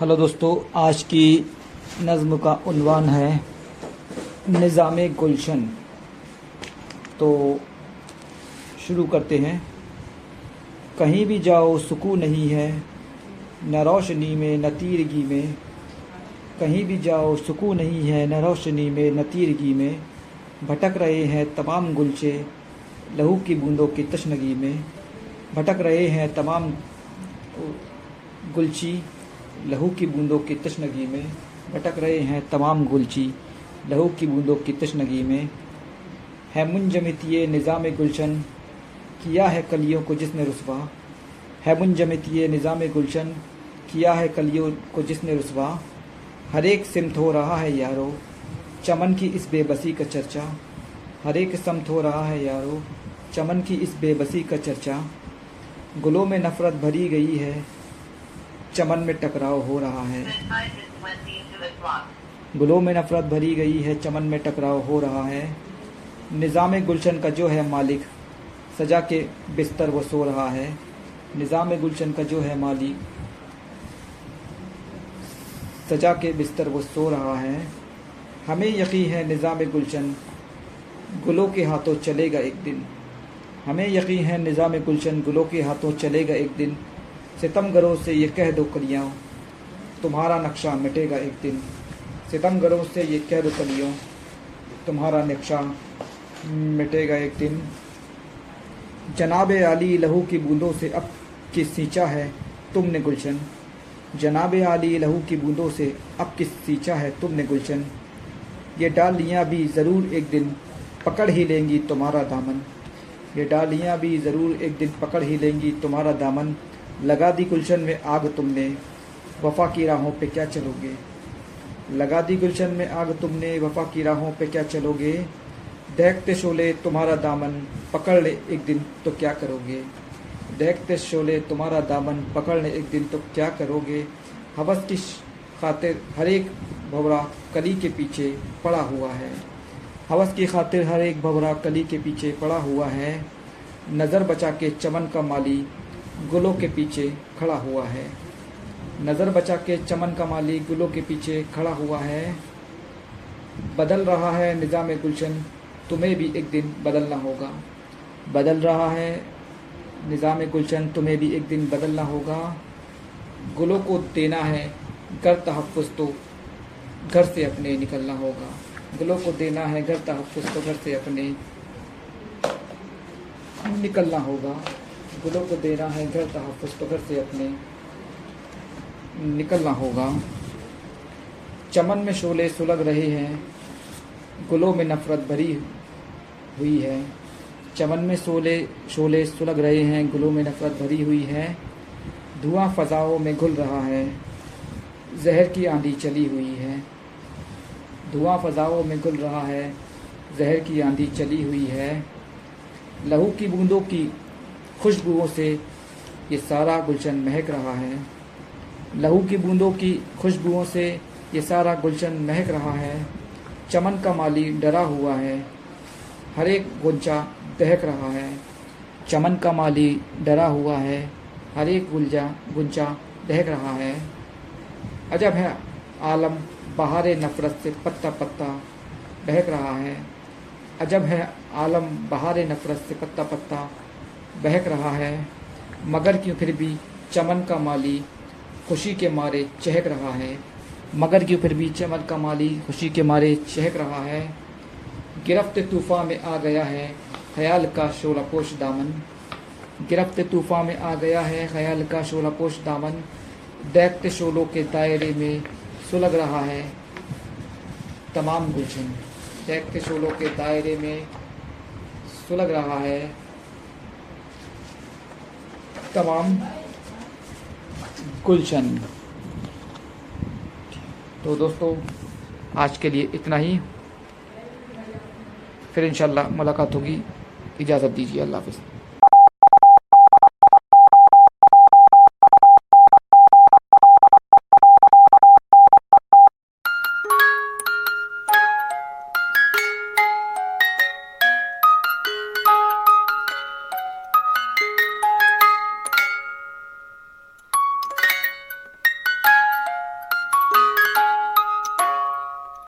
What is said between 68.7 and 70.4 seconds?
सजा के बिस्तर वो सो